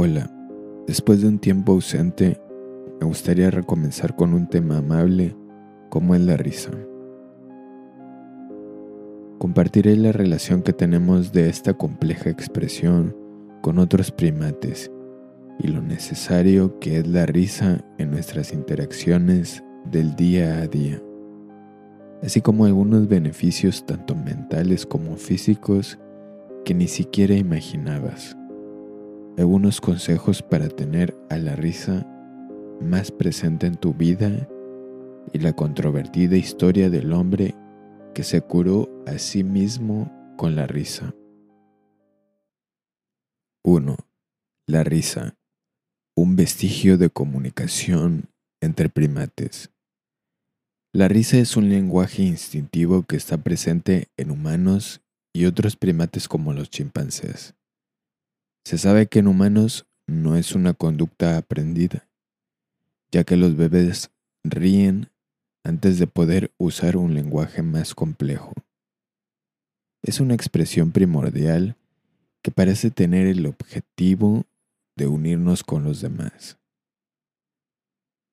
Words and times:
Hola, 0.00 0.30
después 0.86 1.22
de 1.22 1.26
un 1.26 1.40
tiempo 1.40 1.72
ausente, 1.72 2.40
me 3.00 3.06
gustaría 3.08 3.50
recomenzar 3.50 4.14
con 4.14 4.32
un 4.32 4.46
tema 4.46 4.76
amable 4.76 5.34
como 5.88 6.14
es 6.14 6.20
la 6.20 6.36
risa. 6.36 6.70
Compartiré 9.38 9.96
la 9.96 10.12
relación 10.12 10.62
que 10.62 10.72
tenemos 10.72 11.32
de 11.32 11.48
esta 11.48 11.74
compleja 11.74 12.30
expresión 12.30 13.16
con 13.60 13.80
otros 13.80 14.12
primates 14.12 14.88
y 15.58 15.66
lo 15.66 15.82
necesario 15.82 16.78
que 16.78 16.98
es 16.98 17.08
la 17.08 17.26
risa 17.26 17.84
en 17.98 18.12
nuestras 18.12 18.52
interacciones 18.52 19.64
del 19.90 20.14
día 20.14 20.58
a 20.58 20.68
día, 20.68 21.02
así 22.22 22.40
como 22.40 22.66
algunos 22.66 23.08
beneficios 23.08 23.84
tanto 23.84 24.14
mentales 24.14 24.86
como 24.86 25.16
físicos 25.16 25.98
que 26.64 26.72
ni 26.72 26.86
siquiera 26.86 27.34
imaginabas. 27.34 28.37
Algunos 29.38 29.80
consejos 29.80 30.42
para 30.42 30.68
tener 30.68 31.16
a 31.30 31.38
la 31.38 31.54
risa 31.54 32.04
más 32.80 33.12
presente 33.12 33.68
en 33.68 33.76
tu 33.76 33.94
vida 33.94 34.48
y 35.32 35.38
la 35.38 35.52
controvertida 35.52 36.36
historia 36.36 36.90
del 36.90 37.12
hombre 37.12 37.54
que 38.16 38.24
se 38.24 38.40
curó 38.40 38.88
a 39.06 39.16
sí 39.18 39.44
mismo 39.44 40.10
con 40.36 40.56
la 40.56 40.66
risa. 40.66 41.14
1. 43.62 43.96
La 44.66 44.82
risa, 44.82 45.36
un 46.16 46.34
vestigio 46.34 46.98
de 46.98 47.08
comunicación 47.08 48.30
entre 48.60 48.88
primates. 48.88 49.70
La 50.92 51.06
risa 51.06 51.38
es 51.38 51.56
un 51.56 51.68
lenguaje 51.68 52.24
instintivo 52.24 53.04
que 53.04 53.14
está 53.14 53.38
presente 53.38 54.08
en 54.16 54.32
humanos 54.32 55.00
y 55.32 55.44
otros 55.44 55.76
primates 55.76 56.26
como 56.26 56.52
los 56.52 56.70
chimpancés. 56.70 57.54
Se 58.68 58.76
sabe 58.76 59.06
que 59.06 59.20
en 59.20 59.28
humanos 59.28 59.86
no 60.06 60.36
es 60.36 60.54
una 60.54 60.74
conducta 60.74 61.38
aprendida, 61.38 62.06
ya 63.10 63.24
que 63.24 63.38
los 63.38 63.56
bebés 63.56 64.10
ríen 64.44 65.08
antes 65.64 65.98
de 65.98 66.06
poder 66.06 66.52
usar 66.58 66.98
un 66.98 67.14
lenguaje 67.14 67.62
más 67.62 67.94
complejo. 67.94 68.52
Es 70.02 70.20
una 70.20 70.34
expresión 70.34 70.92
primordial 70.92 71.76
que 72.42 72.50
parece 72.50 72.90
tener 72.90 73.26
el 73.26 73.46
objetivo 73.46 74.44
de 74.98 75.06
unirnos 75.06 75.64
con 75.64 75.82
los 75.82 76.02
demás. 76.02 76.58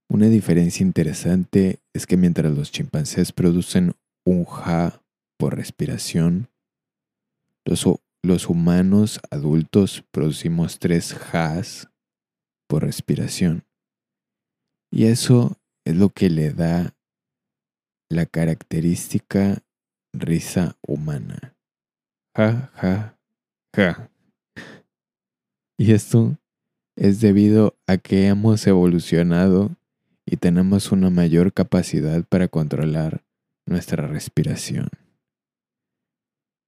Una 0.10 0.28
diferencia 0.28 0.84
interesante 0.84 1.80
es 1.94 2.06
que 2.06 2.18
mientras 2.18 2.54
los 2.54 2.74
chimpancés 2.74 3.32
producen 3.32 3.94
un 4.26 4.44
ja 4.44 5.02
por 5.38 5.56
respiración, 5.56 6.50
los, 7.64 7.86
los 8.26 8.50
humanos 8.50 9.20
adultos 9.30 10.04
producimos 10.12 10.80
tresjas 10.80 11.90
por 12.68 12.84
respiración. 12.84 13.64
Y 14.92 15.06
eso 15.06 15.58
es 15.86 15.96
lo 15.96 16.10
que 16.10 16.30
le 16.30 16.52
da 16.52 16.96
la 18.10 18.26
característica 18.26 19.64
risa 20.14 20.78
humana. 20.82 21.56
Ja, 22.36 22.72
ja, 22.76 23.18
ja. 23.76 24.10
Y 25.78 25.92
esto 25.92 26.38
es 26.96 27.22
debido 27.22 27.76
a 27.88 27.98
que 27.98 28.28
hemos 28.28 28.66
evolucionado 28.68 29.76
y 30.26 30.38
tenemos 30.38 30.92
una 30.92 31.10
mayor 31.10 31.54
capacidad 31.54 32.24
para 32.24 32.48
controlar 32.48 33.24
nuestra 33.66 34.08
respiración. 34.08 34.90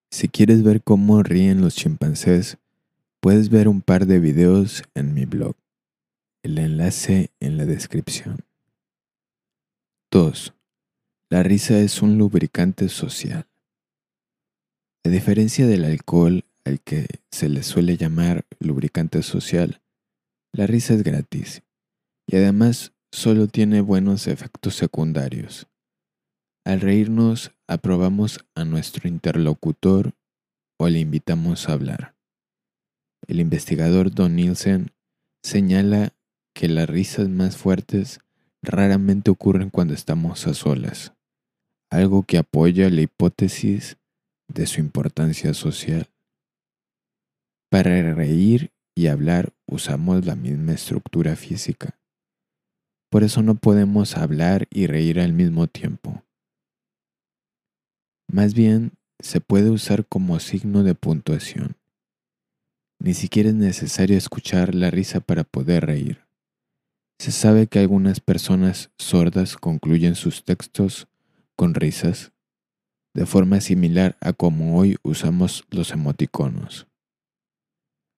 Si 0.10 0.30
quieres 0.30 0.64
ver 0.64 0.82
cómo 0.82 1.22
ríen 1.22 1.62
los 1.62 1.76
chimpancés, 1.76 2.58
puedes 3.20 3.50
ver 3.50 3.68
un 3.68 3.82
par 3.82 4.06
de 4.06 4.20
videos 4.20 4.84
en 4.96 5.14
mi 5.14 5.26
blog. 5.26 5.56
El 6.44 6.58
enlace 6.58 7.32
en 7.40 7.58
la 7.58 7.66
descripción. 7.66 8.40
2. 10.12 10.54
La 11.30 11.44
risa 11.44 11.78
es 11.80 12.02
un 12.02 12.18
lubricante 12.18 12.88
social. 12.88 13.48
A 15.04 15.10
diferencia 15.10 15.68
del 15.68 15.84
alcohol 15.84 16.46
al 16.64 16.80
que 16.80 17.08
se 17.32 17.50
le 17.50 17.64
suele 17.64 17.98
llamar 17.98 18.46
lubricante 18.60 19.22
social, 19.24 19.82
la 20.54 20.68
risa 20.68 20.94
es 20.94 21.04
gratis 21.04 21.64
y 22.26 22.38
además 22.38 22.94
solo 23.12 23.48
tiene 23.48 23.82
buenos 23.82 24.28
efectos 24.28 24.76
secundarios. 24.76 25.68
Al 26.68 26.82
reírnos 26.82 27.54
aprobamos 27.66 28.44
a 28.54 28.66
nuestro 28.66 29.08
interlocutor 29.08 30.16
o 30.78 30.90
le 30.90 31.00
invitamos 31.00 31.70
a 31.70 31.72
hablar. 31.72 32.18
El 33.26 33.40
investigador 33.40 34.14
Don 34.14 34.36
Nielsen 34.36 34.92
señala 35.42 36.12
que 36.54 36.68
las 36.68 36.90
risas 36.90 37.30
más 37.30 37.56
fuertes 37.56 38.20
raramente 38.62 39.32
ocurren 39.32 39.70
cuando 39.70 39.94
estamos 39.94 40.46
a 40.46 40.54
solas 40.54 41.14
algo 41.90 42.24
que 42.24 42.38
apoya 42.38 42.90
la 42.90 43.00
hipótesis 43.00 43.96
de 44.50 44.66
su 44.66 44.82
importancia 44.82 45.54
social. 45.54 46.10
Para 47.72 48.14
reír 48.14 48.74
y 48.94 49.08
hablar 49.08 49.54
usamos 49.68 50.26
la 50.26 50.36
misma 50.36 50.74
estructura 50.74 51.38
física. 51.38 51.98
Por 53.10 53.24
eso 53.24 53.42
no 53.42 53.56
podemos 53.56 54.18
hablar 54.18 54.68
y 54.70 54.88
reír 54.88 55.22
al 55.22 55.32
mismo 55.32 55.68
tiempo. 55.68 56.27
Más 58.28 58.54
bien, 58.54 58.94
se 59.20 59.42
puede 59.42 59.70
usar 59.70 60.06
como 60.06 60.40
signo 60.40 60.84
de 60.84 60.96
puntuación. 60.96 61.78
Ni 63.00 63.14
siquiera 63.14 63.50
es 63.50 63.56
necesario 63.56 64.18
escuchar 64.18 64.76
la 64.76 64.92
risa 64.92 65.20
para 65.20 65.44
poder 65.44 65.86
reír. 65.86 66.26
Se 67.20 67.32
sabe 67.32 67.68
que 67.68 67.80
algunas 67.80 68.20
personas 68.20 68.92
sordas 68.98 69.56
concluyen 69.56 70.16
sus 70.16 70.44
textos 70.44 71.08
con 71.56 71.74
risas, 71.74 72.32
de 73.14 73.26
forma 73.26 73.62
similar 73.62 74.18
a 74.22 74.34
como 74.34 74.78
hoy 74.78 74.98
usamos 75.04 75.64
los 75.72 75.92
emoticonos. 75.92 76.88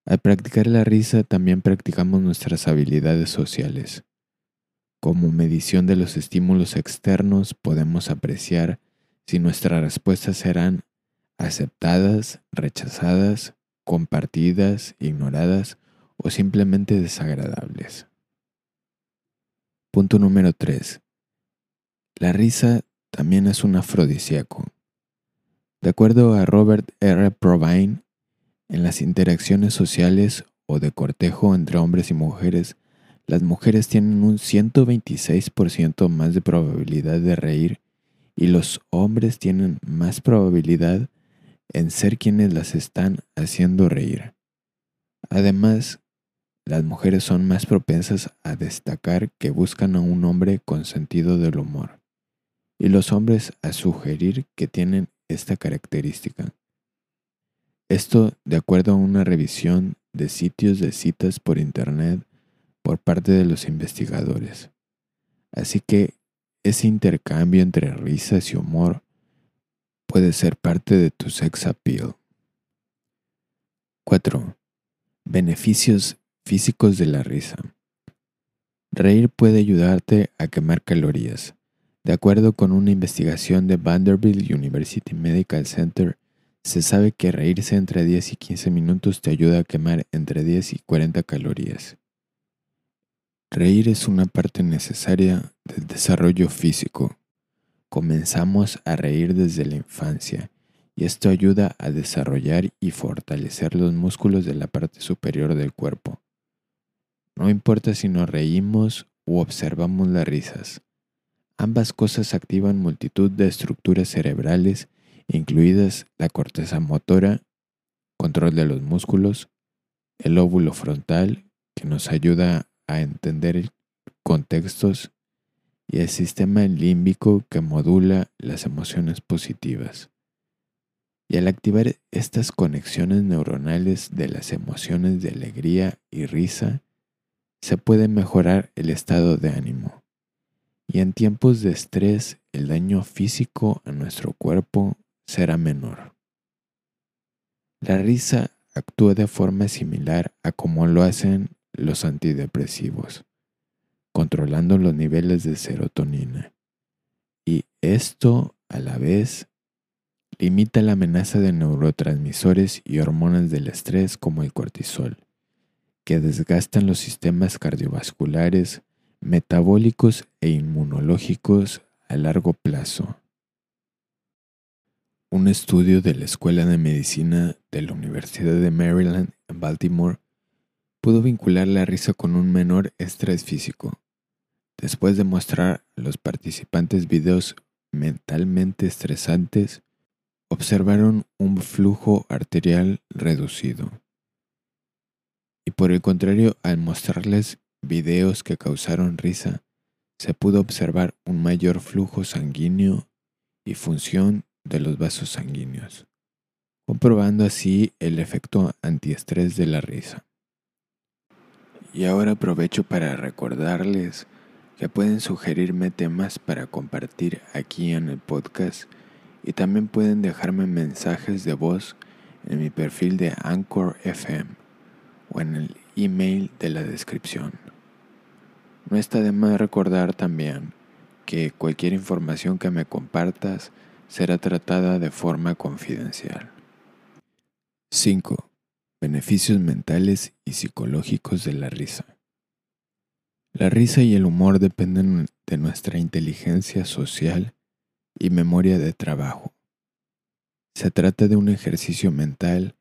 Al 0.05 0.17
practicar 0.19 0.67
la 0.67 0.83
risa 0.83 1.23
también 1.23 1.61
practicamos 1.61 2.21
nuestras 2.21 2.67
habilidades 2.67 3.29
sociales. 3.29 4.03
Como 4.99 5.31
medición 5.31 5.85
de 5.85 5.95
los 5.95 6.17
estímulos 6.17 6.75
externos 6.75 7.53
podemos 7.53 8.09
apreciar 8.09 8.79
si 9.29 9.37
nuestras 9.37 9.79
respuestas 9.79 10.37
serán 10.37 10.81
aceptadas, 11.37 12.41
rechazadas, 12.51 13.53
compartidas, 13.83 14.95
ignoradas 14.97 15.77
o 16.17 16.31
simplemente 16.31 16.99
desagradables. 16.99 18.07
Punto 19.91 20.17
número 20.17 20.51
3. 20.53 21.01
La 22.15 22.33
risa 22.33 22.81
también 23.11 23.45
es 23.45 23.63
un 23.63 23.75
afrodisíaco. 23.75 24.65
De 25.79 25.91
acuerdo 25.91 26.33
a 26.33 26.45
Robert 26.45 26.89
R. 26.99 27.29
Provine, 27.29 28.01
en 28.67 28.81
las 28.81 28.99
interacciones 28.99 29.75
sociales 29.75 30.43
o 30.65 30.79
de 30.79 30.91
cortejo 30.91 31.53
entre 31.53 31.77
hombres 31.77 32.09
y 32.09 32.15
mujeres, 32.15 32.77
las 33.27 33.43
mujeres 33.43 33.89
tienen 33.89 34.23
un 34.23 34.39
126% 34.39 36.09
más 36.09 36.33
de 36.33 36.41
probabilidad 36.41 37.19
de 37.19 37.35
reír 37.35 37.79
y 38.39 38.47
los 38.47 38.79
hombres 38.89 39.37
tienen 39.37 39.79
más 39.85 40.21
probabilidad 40.21 41.09
en 41.73 41.91
ser 41.91 42.17
quienes 42.17 42.53
las 42.53 42.73
están 42.73 43.17
haciendo 43.35 43.89
reír. 43.89 44.33
Además, 45.29 45.99
las 46.63 46.85
mujeres 46.85 47.25
son 47.25 47.49
más 47.49 47.65
propensas 47.65 48.33
a 48.43 48.55
destacar 48.55 49.29
que 49.39 49.49
buscan 49.49 49.97
a 49.97 49.99
un 49.99 50.23
hombre 50.23 50.59
con 50.63 50.85
sentido 50.85 51.37
del 51.37 51.57
humor 51.57 51.99
y 52.79 52.87
los 52.87 53.11
hombres 53.11 53.51
a 53.61 53.73
sugerir 53.73 54.45
que 54.55 54.67
tienen 54.67 55.09
esta 55.27 55.57
característica. 55.57 56.45
Esto 57.89 58.31
de 58.45 58.55
acuerdo 58.55 58.93
a 58.93 58.95
una 58.95 59.25
revisión 59.25 59.95
de 60.13 60.29
sitios 60.29 60.79
de 60.79 60.93
citas 60.93 61.41
por 61.41 61.57
Internet 61.57 62.21
por 62.83 62.99
parte 62.99 63.33
de 63.33 63.43
los 63.43 63.67
investigadores. 63.67 64.69
Así 65.51 65.81
que 65.81 66.13
ese 66.63 66.87
intercambio 66.87 67.61
entre 67.61 67.93
risas 67.93 68.51
y 68.51 68.57
humor 68.57 69.01
puede 70.07 70.33
ser 70.33 70.57
parte 70.57 70.95
de 70.97 71.11
tu 71.11 71.29
sex 71.29 71.65
appeal. 71.65 72.15
4. 74.05 74.57
Beneficios 75.25 76.17
físicos 76.45 76.97
de 76.97 77.05
la 77.05 77.23
risa. 77.23 77.57
Reír 78.91 79.29
puede 79.29 79.59
ayudarte 79.59 80.31
a 80.39 80.47
quemar 80.47 80.81
calorías, 80.81 81.53
de 82.03 82.13
acuerdo 82.13 82.53
con 82.53 82.71
una 82.71 82.91
investigación 82.91 83.67
de 83.67 83.77
Vanderbilt 83.77 84.49
University 84.49 85.13
Medical 85.13 85.65
Center, 85.65 86.17
se 86.63 86.81
sabe 86.81 87.11
que 87.11 87.31
reírse 87.31 87.75
entre 87.75 88.03
10 88.03 88.33
y 88.33 88.35
15 88.35 88.71
minutos 88.71 89.21
te 89.21 89.31
ayuda 89.31 89.59
a 89.59 89.63
quemar 89.63 90.07
entre 90.11 90.43
10 90.43 90.73
y 90.73 90.79
40 90.79 91.23
calorías. 91.23 91.97
Reír 93.51 93.89
es 93.89 94.07
una 94.07 94.25
parte 94.25 94.63
necesaria 94.63 95.53
del 95.75 95.87
desarrollo 95.87 96.49
físico. 96.49 97.17
Comenzamos 97.89 98.79
a 98.85 98.95
reír 98.95 99.33
desde 99.33 99.65
la 99.65 99.75
infancia 99.75 100.51
y 100.95 101.05
esto 101.05 101.29
ayuda 101.29 101.75
a 101.79 101.91
desarrollar 101.91 102.73
y 102.79 102.91
fortalecer 102.91 103.75
los 103.75 103.93
músculos 103.93 104.45
de 104.45 104.53
la 104.53 104.67
parte 104.67 104.99
superior 104.99 105.55
del 105.55 105.73
cuerpo, 105.73 106.21
No 107.35 107.49
importa 107.49 107.95
si 107.95 108.09
nos 108.09 108.29
reímos 108.29 109.07
u 109.25 109.39
observamos 109.39 110.09
las 110.09 110.27
risas. 110.27 110.81
Ambas 111.57 111.93
cosas 111.93 112.33
activan 112.33 112.77
multitud 112.77 113.31
de 113.31 113.47
estructuras 113.47 114.09
cerebrales, 114.09 114.89
incluidas 115.27 116.05
la 116.17 116.27
corteza 116.27 116.81
motora, 116.81 117.41
control 118.17 118.55
de 118.55 118.65
los 118.65 118.81
músculos, 118.81 119.49
el 120.17 120.37
óvulo 120.37 120.73
frontal, 120.73 121.45
que 121.75 121.85
nos 121.85 122.09
ayuda 122.09 122.67
a 122.87 122.99
entender 122.99 123.69
contextos, 124.23 125.13
y 125.91 126.01
el 126.01 126.09
sistema 126.09 126.61
límbico 126.61 127.43
que 127.49 127.61
modula 127.61 128.29
las 128.37 128.65
emociones 128.65 129.21
positivas. 129.21 130.11
Y 131.27 131.37
al 131.37 131.47
activar 131.47 131.95
estas 132.11 132.51
conexiones 132.51 133.23
neuronales 133.23 134.15
de 134.15 134.29
las 134.29 134.51
emociones 134.51 135.21
de 135.23 135.29
alegría 135.29 135.99
y 136.11 136.27
risa, 136.27 136.83
se 137.61 137.77
puede 137.77 138.07
mejorar 138.07 138.71
el 138.75 138.91
estado 138.91 139.37
de 139.37 139.49
ánimo. 139.49 140.03
Y 140.87 140.99
en 140.99 141.13
tiempos 141.13 141.61
de 141.61 141.71
estrés, 141.71 142.37
el 142.51 142.67
daño 142.67 143.03
físico 143.03 143.81
a 143.83 143.91
nuestro 143.91 144.33
cuerpo 144.33 144.95
será 145.27 145.57
menor. 145.57 146.15
La 147.81 147.97
risa 147.97 148.51
actúa 148.75 149.15
de 149.15 149.27
forma 149.27 149.67
similar 149.67 150.33
a 150.43 150.51
como 150.51 150.85
lo 150.85 151.01
hacen 151.01 151.49
los 151.73 152.05
antidepresivos, 152.05 153.25
controlando 154.19 154.77
los 154.77 154.93
niveles 154.93 155.45
de 155.45 155.55
serotonina. 155.55 156.51
Y 157.45 157.63
esto, 157.79 158.53
a 158.67 158.79
la 158.79 158.97
vez, 158.97 159.47
limita 160.37 160.81
la 160.81 160.91
amenaza 160.91 161.39
de 161.39 161.53
neurotransmisores 161.53 162.81
y 162.83 162.99
hormonas 162.99 163.49
del 163.49 163.69
estrés 163.69 164.17
como 164.17 164.43
el 164.43 164.51
cortisol, 164.51 165.15
que 166.03 166.19
desgastan 166.19 166.85
los 166.85 166.99
sistemas 166.99 167.59
cardiovasculares, 167.59 168.81
metabólicos 169.21 170.25
e 170.41 170.49
inmunológicos 170.49 171.81
a 172.09 172.17
largo 172.17 172.51
plazo. 172.51 173.15
Un 175.31 175.47
estudio 175.47 176.01
de 176.01 176.13
la 176.15 176.25
Escuela 176.25 176.65
de 176.65 176.77
Medicina 176.77 177.55
de 177.71 177.83
la 177.83 177.93
Universidad 177.93 178.59
de 178.59 178.69
Maryland 178.69 179.29
en 179.47 179.61
Baltimore 179.61 180.17
pudo 180.99 181.21
vincular 181.21 181.69
la 181.69 181.85
risa 181.85 182.11
con 182.13 182.35
un 182.35 182.51
menor 182.51 182.91
estrés 182.97 183.45
físico. 183.45 183.97
Después 184.79 185.17
de 185.17 185.25
mostrar 185.25 185.83
a 185.97 186.01
los 186.01 186.17
participantes 186.17 187.07
videos 187.07 187.55
mentalmente 187.91 188.87
estresantes, 188.87 189.83
observaron 190.49 191.25
un 191.37 191.57
flujo 191.57 192.25
arterial 192.29 193.01
reducido. 193.09 193.91
Y 195.65 195.71
por 195.71 195.91
el 195.91 196.01
contrario, 196.01 196.55
al 196.63 196.77
mostrarles 196.77 197.59
videos 197.81 198.41
que 198.41 198.57
causaron 198.57 199.17
risa, 199.17 199.63
se 200.17 200.33
pudo 200.33 200.61
observar 200.61 201.13
un 201.25 201.43
mayor 201.43 201.81
flujo 201.81 202.23
sanguíneo 202.23 203.09
y 203.65 203.73
función 203.73 204.45
de 204.63 204.79
los 204.79 204.97
vasos 204.97 205.29
sanguíneos, 205.29 206.07
comprobando 206.87 207.45
así 207.45 207.93
el 207.99 208.19
efecto 208.19 208.71
antiestrés 208.81 209.57
de 209.57 209.65
la 209.65 209.81
risa. 209.81 210.25
Y 211.93 212.05
ahora 212.05 212.31
aprovecho 212.31 212.83
para 212.83 213.15
recordarles 213.15 214.25
que 214.79 214.87
pueden 214.87 215.19
sugerirme 215.19 215.91
temas 215.91 216.39
para 216.39 216.65
compartir 216.65 217.41
aquí 217.53 217.91
en 217.91 218.07
el 218.07 218.17
podcast 218.17 218.89
y 219.43 219.51
también 219.51 219.89
pueden 219.89 220.21
dejarme 220.21 220.67
mensajes 220.67 221.43
de 221.43 221.53
voz 221.53 221.97
en 222.47 222.59
mi 222.59 222.69
perfil 222.69 223.17
de 223.17 223.33
Anchor 223.43 223.97
FM 224.05 224.51
o 225.31 225.41
en 225.41 225.55
el 225.57 225.77
email 225.97 226.49
de 226.59 226.69
la 226.69 226.83
descripción. 226.83 227.51
No 228.89 228.95
está 228.95 229.19
de 229.19 229.33
más 229.33 229.59
recordar 229.59 230.13
también 230.13 230.71
que 231.25 231.51
cualquier 231.51 231.91
información 231.91 232.57
que 232.57 232.71
me 232.71 232.85
compartas 232.85 233.73
será 234.07 234.37
tratada 234.37 234.97
de 234.97 235.11
forma 235.11 235.55
confidencial. 235.55 236.51
5. 237.91 238.49
Beneficios 239.01 239.59
mentales 239.59 240.31
y 240.45 240.53
psicológicos 240.53 241.43
de 241.43 241.53
la 241.53 241.69
risa. 241.69 242.18
La 243.53 243.69
risa 243.69 244.01
y 244.03 244.15
el 244.15 244.25
humor 244.25 244.59
dependen 244.59 245.25
de 245.47 245.57
nuestra 245.57 245.97
inteligencia 245.97 246.85
social 246.85 247.55
y 248.17 248.29
memoria 248.29 248.77
de 248.77 248.93
trabajo. 248.93 249.53
Se 250.75 250.91
trata 250.91 251.27
de 251.27 251.35
un 251.35 251.49
ejercicio 251.49 252.11
mental 252.11 252.75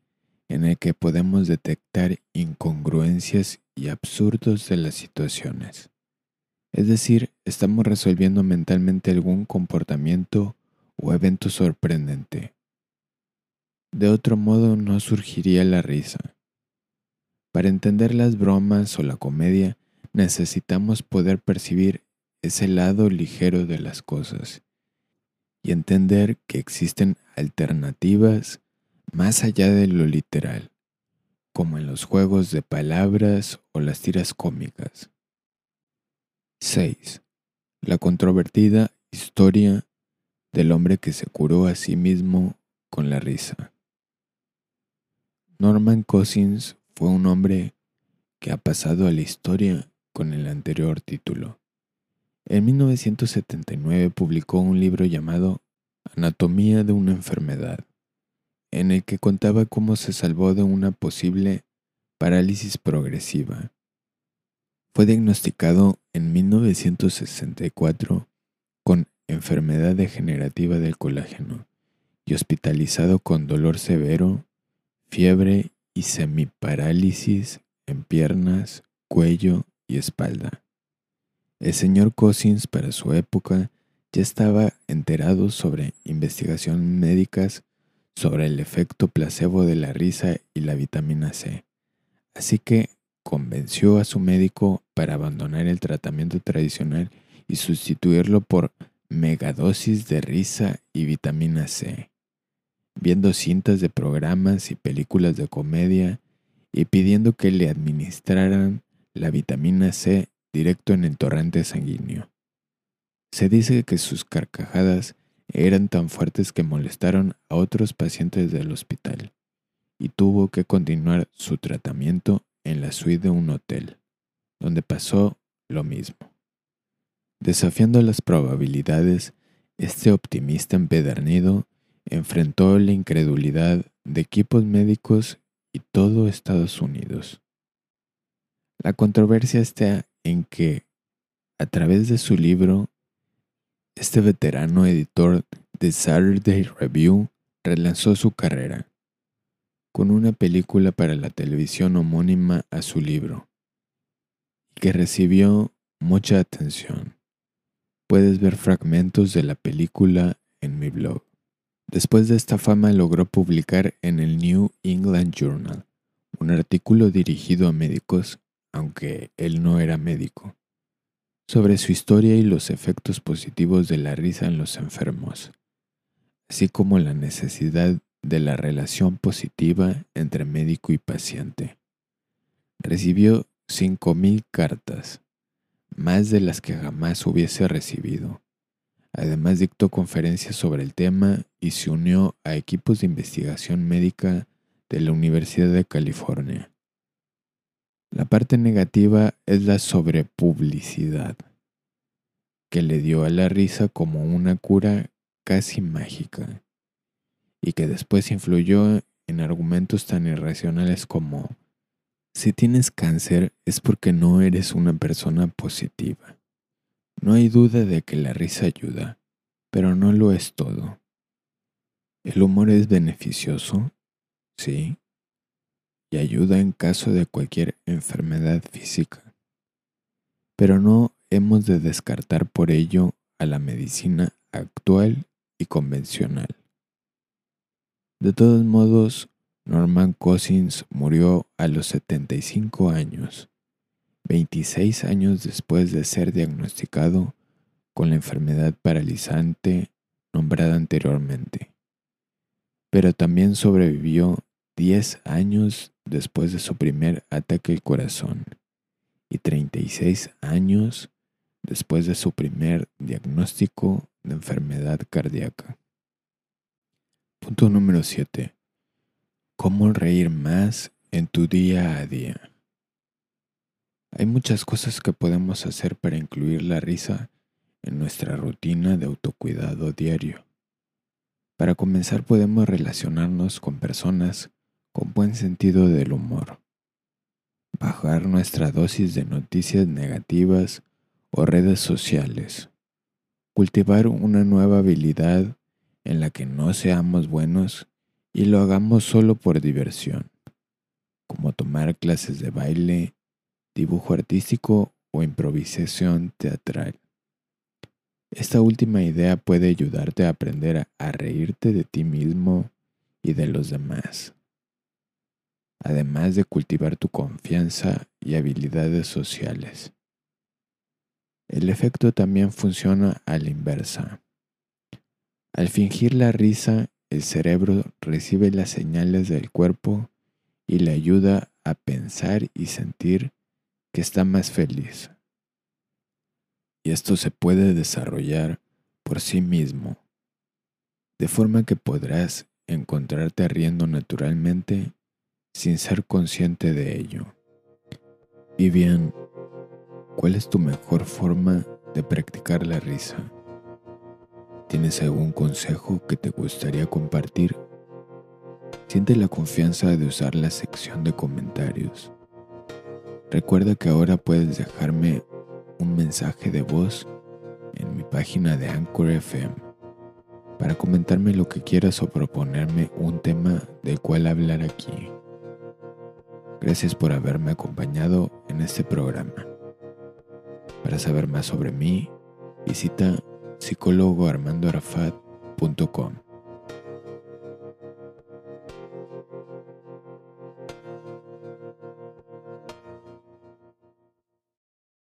en 0.49 0.65
el 0.65 0.79
que 0.79 0.95
podemos 0.95 1.49
detectar 1.49 2.19
incongruencias 2.33 3.61
y 3.75 3.89
absurdos 3.89 4.69
de 4.69 4.77
las 4.77 4.95
situaciones. 4.95 5.91
Es 6.73 6.87
decir, 6.87 7.31
estamos 7.45 7.87
resolviendo 7.87 8.43
mentalmente 8.43 9.11
algún 9.11 9.47
comportamiento 9.47 10.55
o 10.97 11.13
evento 11.13 11.49
sorprendente. 11.49 12.55
De 13.91 14.09
otro 14.09 14.37
modo 14.37 14.77
no 14.77 15.01
surgiría 15.01 15.65
la 15.65 15.81
risa. 15.81 16.19
Para 17.53 17.69
entender 17.69 18.15
las 18.15 18.37
bromas 18.37 18.99
o 18.99 19.03
la 19.03 19.17
comedia 19.17 19.79
necesitamos 20.13 21.03
poder 21.03 21.41
percibir 21.41 22.05
ese 22.43 22.69
lado 22.69 23.11
ligero 23.11 23.67
de 23.67 23.79
las 23.79 24.03
cosas 24.03 24.63
y 25.63 25.73
entender 25.73 26.39
que 26.47 26.59
existen 26.59 27.17
alternativas 27.37 28.61
más 29.13 29.45
allá 29.45 29.71
de 29.71 29.87
lo 29.87 30.07
literal, 30.07 30.71
como 31.53 31.79
en 31.79 31.87
los 31.87 32.05
juegos 32.05 32.51
de 32.51 32.63
palabras 32.63 33.61
o 33.73 33.81
las 33.81 34.01
tiras 34.01 34.35
cómicas. 34.35 35.11
6. 36.61 37.23
La 37.81 37.99
controvertida 37.99 38.93
historia 39.11 39.87
del 40.53 40.73
hombre 40.73 40.99
que 40.99 41.13
se 41.13 41.27
curó 41.27 41.67
a 41.67 41.75
sí 41.75 41.97
mismo 41.97 42.57
con 42.91 43.11
la 43.11 43.21
risa. 43.21 43.73
Norman 45.59 46.03
Cousins 46.03 46.77
fue 46.95 47.09
un 47.09 47.27
hombre 47.27 47.75
que 48.39 48.53
ha 48.53 48.57
pasado 48.57 49.07
a 49.07 49.13
la 49.13 49.21
historia 49.21 49.91
con 50.19 50.33
el 50.33 50.49
anterior 50.49 51.01
título. 51.01 51.61
En 52.45 52.65
1979 52.65 54.11
publicó 54.11 54.59
un 54.59 54.81
libro 54.81 55.05
llamado 55.05 55.63
Anatomía 56.17 56.83
de 56.83 56.93
una 56.93 57.13
enfermedad, 57.13 57.87
en 58.73 58.91
el 58.91 59.05
que 59.05 59.21
contaba 59.21 59.65
cómo 59.65 59.95
se 59.95 60.13
salvó 60.13 60.55
de 60.55 60.65
una 60.65 60.91
posible 60.91 61.63
parálisis 62.19 62.79
progresiva 62.79 63.71
fue 64.99 65.07
diagnosticado 65.07 66.01
en 66.13 66.33
1964 66.33 68.27
con 68.83 69.07
enfermedad 69.29 69.95
degenerativa 69.95 70.81
del 70.81 70.99
colágeno 70.99 71.69
y 72.27 72.35
hospitalizado 72.35 73.21
con 73.21 73.47
dolor 73.47 73.79
severo, 73.79 74.45
fiebre 75.09 75.71
y 75.95 76.03
semiparálisis 76.03 77.61
en 77.87 78.03
piernas, 78.03 78.83
cuello 79.07 79.67
y 79.89 79.97
espalda. 79.97 80.63
El 81.59 81.75
señor 81.75 82.15
Cousins 82.15 82.69
para 82.69 82.93
su 82.93 83.13
época 83.15 83.71
ya 84.13 84.23
estaba 84.23 84.75
enterado 84.87 85.51
sobre 85.51 85.95
investigaciones 86.05 86.83
médicas 86.83 87.65
sobre 88.15 88.47
el 88.47 88.59
efecto 88.61 89.09
placebo 89.09 89.65
de 89.65 89.77
la 89.77 89.93
risa 89.93 90.37
y 90.53 90.61
la 90.61 90.75
vitamina 90.75 91.33
C, 91.33 91.65
así 92.35 92.59
que 92.59 92.91
convenció 93.23 93.99
a 93.99 94.05
su 94.05 94.19
médico 94.19 94.83
para 94.95 95.15
abandonar 95.15 95.67
el 95.67 95.79
tratamiento 95.79 96.41
tradicional 96.41 97.11
y 97.47 97.57
sustituirlo 97.57 98.41
por 98.41 98.73
megadosis 99.09 100.09
de 100.09 100.21
risa 100.21 100.81
y 100.93 101.05
vitamina 101.05 101.69
C, 101.69 102.11
viendo 103.01 103.33
cintas 103.33 103.81
de 103.81 103.89
programas 103.89 104.71
y 104.71 104.75
películas 104.75 105.37
de 105.37 105.47
comedia 105.47 106.21
y 106.73 106.87
pidiendo 106.87 107.35
que 107.35 107.51
le 107.51 107.69
administraran 107.69 108.83
la 109.19 109.31
vitamina 109.31 109.93
C 109.93 110.29
directo 110.53 110.93
en 110.93 111.05
el 111.05 111.19
torrente 111.19 111.65
sanguíneo. 111.65 112.31
Se 113.33 113.49
dice 113.49 113.85
que 113.85 113.99
sus 113.99 114.25
carcajadas 114.25 115.15
eran 115.53 115.89
tan 115.89 116.09
fuertes 116.09 116.53
que 116.53 116.63
molestaron 116.63 117.35
a 117.49 117.57
otros 117.57 117.93
pacientes 117.93 118.53
del 118.53 118.73
hospital 118.73 119.33
y 119.99 120.11
tuvo 120.11 120.49
que 120.49 120.65
continuar 120.65 121.29
su 121.33 121.59
tratamiento 121.59 122.45
en 122.65 122.81
la 122.81 122.93
suite 122.93 123.25
de 123.25 123.31
un 123.31 123.51
hotel, 123.51 123.99
donde 124.61 124.83
pasó 124.83 125.37
lo 125.69 125.85
mismo. 125.85 126.17
Desafiando 127.41 128.03
las 128.03 128.21
probabilidades, 128.21 129.33
este 129.77 130.13
optimista 130.13 130.77
empedernido 130.77 131.67
enfrentó 132.05 132.79
la 132.79 132.93
incredulidad 132.93 133.85
de 134.05 134.21
equipos 134.21 134.65
médicos 134.65 135.39
y 135.73 135.81
todo 135.93 136.29
Estados 136.29 136.81
Unidos. 136.81 137.41
La 138.83 138.93
controversia 138.93 139.61
está 139.61 140.07
en 140.23 140.45
que, 140.45 140.85
a 141.59 141.67
través 141.67 142.09
de 142.09 142.19
su 142.19 142.37
libro, 142.37 142.89
este 143.97 144.21
veterano 144.21 144.87
editor 144.87 145.45
de 145.81 145.91
Saturday 145.91 146.63
Review 146.63 147.29
relanzó 147.65 148.15
su 148.15 148.31
carrera 148.31 148.89
con 149.93 150.13
una 150.13 150.31
película 150.31 150.93
para 150.93 151.17
la 151.17 151.31
televisión 151.31 151.97
homónima 151.97 152.65
a 152.71 152.83
su 152.83 153.01
libro. 153.01 153.49
que 154.77 154.93
recibió 154.93 155.73
mucha 155.99 156.39
atención. 156.39 157.17
Puedes 158.07 158.39
ver 158.39 158.55
fragmentos 158.55 159.33
de 159.33 159.43
la 159.43 159.57
película 159.57 160.39
en 160.61 160.79
mi 160.79 160.89
blog. 160.89 161.25
Después 161.89 162.29
de 162.29 162.37
esta 162.37 162.59
fama 162.59 162.93
logró 162.93 163.25
publicar 163.25 163.95
en 164.03 164.21
el 164.21 164.39
New 164.39 164.71
England 164.85 165.35
Journal 165.35 165.85
un 166.39 166.53
artículo 166.53 167.11
dirigido 167.11 167.67
a 167.67 167.73
médicos, 167.73 168.39
aunque 168.79 169.31
él 169.37 169.63
no 169.63 169.81
era 169.81 169.97
médico, 169.97 170.57
sobre 171.47 171.79
su 171.79 171.93
historia 171.93 172.35
y 172.35 172.43
los 172.43 172.71
efectos 172.71 173.21
positivos 173.21 173.89
de 173.89 173.99
la 173.99 174.15
risa 174.15 174.47
en 174.47 174.59
los 174.59 174.77
enfermos, 174.77 175.51
así 176.49 176.69
como 176.69 176.99
la 176.99 177.15
necesidad 177.15 177.99
de 178.23 178.41
la 178.41 178.57
relación 178.57 179.17
positiva 179.17 180.05
entre 180.15 180.45
médico 180.45 180.93
y 180.93 180.99
paciente. 180.99 181.77
Recibió 182.79 183.47
5.000 183.69 184.45
cartas, 184.51 185.21
más 185.97 186.31
de 186.31 186.41
las 186.41 186.61
que 186.61 186.75
jamás 186.75 187.27
hubiese 187.27 187.67
recibido. 187.67 188.41
Además 189.13 189.59
dictó 189.59 189.89
conferencias 189.89 190.55
sobre 190.55 190.83
el 190.83 190.95
tema 190.95 191.43
y 191.61 191.73
se 191.73 191.91
unió 191.91 192.37
a 192.45 192.55
equipos 192.55 193.01
de 193.01 193.07
investigación 193.07 193.89
médica 193.89 194.47
de 194.89 195.01
la 195.01 195.13
Universidad 195.13 195.73
de 195.73 195.85
California. 195.85 196.71
La 198.11 198.25
parte 198.25 198.57
negativa 198.57 199.35
es 199.47 199.65
la 199.65 199.79
sobrepublicidad, 199.79 201.37
que 202.71 202.83
le 202.83 202.99
dio 202.99 203.25
a 203.25 203.31
la 203.31 203.49
risa 203.49 203.89
como 203.89 204.25
una 204.25 204.57
cura 204.57 205.11
casi 205.45 205.81
mágica, 205.81 206.63
y 207.63 207.73
que 207.73 207.87
después 207.87 208.31
influyó 208.31 209.03
en 209.27 209.41
argumentos 209.41 210.07
tan 210.07 210.27
irracionales 210.27 211.07
como, 211.07 211.51
si 212.35 212.53
tienes 212.53 212.91
cáncer 212.91 213.53
es 213.67 213.81
porque 213.81 214.13
no 214.13 214.41
eres 214.41 214.73
una 214.73 214.95
persona 214.95 215.49
positiva. 215.49 216.39
No 217.21 217.35
hay 217.35 217.49
duda 217.49 217.85
de 217.85 218.03
que 218.03 218.17
la 218.17 218.33
risa 218.33 218.67
ayuda, 218.67 219.19
pero 219.71 219.95
no 219.95 220.13
lo 220.13 220.33
es 220.33 220.55
todo. 220.55 221.01
El 222.25 222.43
humor 222.43 222.71
es 222.71 222.89
beneficioso, 222.89 223.91
sí, 224.57 224.97
y 226.11 226.19
ayuda 226.19 226.59
en 226.59 226.73
caso 226.73 227.13
de 227.13 227.27
cualquier 227.27 227.77
enfermedad 227.87 228.63
física. 228.71 229.35
Pero 230.57 230.81
no 230.81 231.13
hemos 231.31 231.67
de 231.67 231.79
descartar 231.81 232.47
por 232.47 232.71
ello 232.71 233.15
a 233.39 233.47
la 233.47 233.59
medicina 233.59 234.33
actual 234.53 235.27
y 235.59 235.67
convencional. 235.67 236.57
De 238.21 238.33
todos 238.33 238.65
modos, 238.65 239.29
Norman 239.65 240.15
Cousins 240.15 240.87
murió 240.91 241.47
a 241.57 241.69
los 241.69 241.87
75 241.89 242.91
años, 242.91 243.49
26 244.25 245.05
años 245.05 245.45
después 245.45 245.93
de 245.93 246.05
ser 246.05 246.33
diagnosticado 246.33 247.35
con 247.95 248.11
la 248.11 248.17
enfermedad 248.17 248.75
paralizante 248.81 249.91
nombrada 250.33 250.75
anteriormente. 250.75 251.73
Pero 252.91 253.13
también 253.13 253.55
sobrevivió 253.55 254.39
10 254.79 255.23
años 255.25 255.93
después 256.05 256.53
de 256.53 256.61
su 256.61 256.77
primer 256.77 257.25
ataque 257.31 257.73
al 257.73 257.83
corazón 257.83 258.45
y 259.29 259.39
36 259.39 260.31
años 260.41 261.11
después 261.65 262.07
de 262.07 262.15
su 262.15 262.31
primer 262.31 262.89
diagnóstico 262.97 264.09
de 264.23 264.35
enfermedad 264.35 265.01
cardíaca. 265.11 265.77
Punto 267.41 267.69
número 267.69 268.05
7. 268.05 268.55
¿Cómo 269.57 269.93
reír 269.93 270.31
más 270.31 270.93
en 271.11 271.27
tu 271.27 271.49
día 271.49 271.99
a 271.99 272.07
día? 272.07 272.53
Hay 274.13 274.27
muchas 274.27 274.65
cosas 274.65 275.01
que 275.01 275.13
podemos 275.13 275.67
hacer 275.67 275.97
para 275.97 276.17
incluir 276.17 276.63
la 276.63 276.79
risa 276.79 277.31
en 277.83 277.99
nuestra 277.99 278.37
rutina 278.37 278.97
de 278.97 279.07
autocuidado 279.07 279.91
diario. 279.91 280.45
Para 281.57 281.75
comenzar 281.75 282.23
podemos 282.23 282.69
relacionarnos 282.69 283.59
con 283.59 283.81
personas 283.81 284.53
con 284.99 285.13
buen 285.15 285.37
sentido 285.37 285.87
del 285.87 286.13
humor, 286.13 286.59
bajar 287.79 288.27
nuestra 288.27 288.73
dosis 288.73 289.15
de 289.15 289.25
noticias 289.25 289.87
negativas 289.87 290.83
o 291.31 291.47
redes 291.47 291.79
sociales, 291.79 292.69
cultivar 293.55 294.09
una 294.09 294.43
nueva 294.43 294.79
habilidad 294.79 295.57
en 296.03 296.19
la 296.19 296.31
que 296.31 296.47
no 296.47 296.75
seamos 296.75 297.29
buenos 297.29 297.87
y 298.33 298.47
lo 298.47 298.59
hagamos 298.59 299.05
solo 299.05 299.37
por 299.37 299.61
diversión, 299.61 300.33
como 301.29 301.53
tomar 301.53 301.95
clases 301.95 302.41
de 302.41 302.51
baile, 302.51 303.15
dibujo 303.77 304.15
artístico 304.15 304.93
o 305.13 305.23
improvisación 305.23 306.33
teatral. 306.39 306.99
Esta 308.33 308.61
última 308.61 309.05
idea 309.05 309.37
puede 309.37 309.69
ayudarte 309.69 310.27
a 310.27 310.31
aprender 310.31 310.89
a 310.99 311.13
reírte 311.13 311.73
de 311.73 311.85
ti 311.85 312.03
mismo 312.03 312.69
y 313.23 313.35
de 313.35 313.47
los 313.47 313.71
demás 313.71 314.35
además 315.81 316.35
de 316.35 316.45
cultivar 316.45 316.97
tu 316.97 317.09
confianza 317.09 318.09
y 318.21 318.35
habilidades 318.35 319.07
sociales. 319.07 319.93
El 321.49 321.71
efecto 321.71 322.13
también 322.13 322.53
funciona 322.53 323.23
a 323.25 323.39
la 323.39 323.49
inversa. 323.49 324.21
Al 325.55 325.69
fingir 325.69 326.15
la 326.15 326.31
risa, 326.31 326.89
el 327.11 327.23
cerebro 327.23 327.85
recibe 328.01 328.51
las 328.51 328.71
señales 328.71 329.29
del 329.29 329.51
cuerpo 329.51 330.11
y 330.67 330.81
le 330.81 330.93
ayuda 330.93 331.51
a 331.65 331.75
pensar 331.75 332.51
y 332.53 332.67
sentir 332.67 333.33
que 333.93 334.03
está 334.03 334.25
más 334.25 334.51
feliz. 334.51 335.11
Y 336.85 336.91
esto 336.91 337.17
se 337.17 337.31
puede 337.31 337.75
desarrollar 337.75 338.61
por 339.03 339.21
sí 339.21 339.41
mismo, 339.41 339.97
de 341.19 341.29
forma 341.29 341.65
que 341.65 341.77
podrás 341.77 342.47
encontrarte 342.67 343.49
riendo 343.49 343.87
naturalmente 343.87 344.93
sin 345.59 345.77
ser 345.77 346.05
consciente 346.05 346.73
de 346.73 346.97
ello. 346.97 347.27
Y 348.57 348.71
bien, 348.71 349.13
¿cuál 350.17 350.37
es 350.37 350.49
tu 350.49 350.61
mejor 350.61 351.05
forma 351.05 351.67
de 351.95 352.05
practicar 352.05 352.65
la 352.65 352.79
risa? 352.79 353.17
¿Tienes 354.69 355.03
algún 355.03 355.33
consejo 355.33 356.01
que 356.07 356.17
te 356.17 356.31
gustaría 356.31 356.87
compartir? 356.87 357.57
Siente 358.87 359.17
la 359.17 359.27
confianza 359.27 359.97
de 359.97 360.07
usar 360.07 360.37
la 360.37 360.51
sección 360.51 361.03
de 361.03 361.13
comentarios. 361.13 362.13
Recuerda 363.29 363.75
que 363.75 363.89
ahora 363.89 364.17
puedes 364.17 364.59
dejarme 364.59 365.25
un 365.81 365.97
mensaje 365.97 366.53
de 366.53 366.63
voz 366.63 367.09
en 367.75 367.97
mi 367.97 368.05
página 368.05 368.57
de 368.57 368.69
Anchor 368.69 369.11
FM 369.11 369.57
para 370.57 370.77
comentarme 370.77 371.35
lo 371.35 371.49
que 371.49 371.63
quieras 371.63 372.01
o 372.01 372.09
proponerme 372.09 372.93
un 372.97 373.19
tema 373.19 373.65
del 373.83 373.99
cual 374.01 374.29
hablar 374.29 374.63
aquí. 374.63 375.18
Gracias 376.61 376.95
por 376.95 377.13
haberme 377.13 377.53
acompañado 377.53 378.31
en 378.49 378.61
este 378.61 378.85
programa. 378.85 379.47
Para 380.83 380.99
saber 380.99 381.27
más 381.29 381.47
sobre 381.47 381.73
mí, 381.73 382.11
visita 382.67 383.17
psicólogoarmandoarafat.com. 383.59 386.28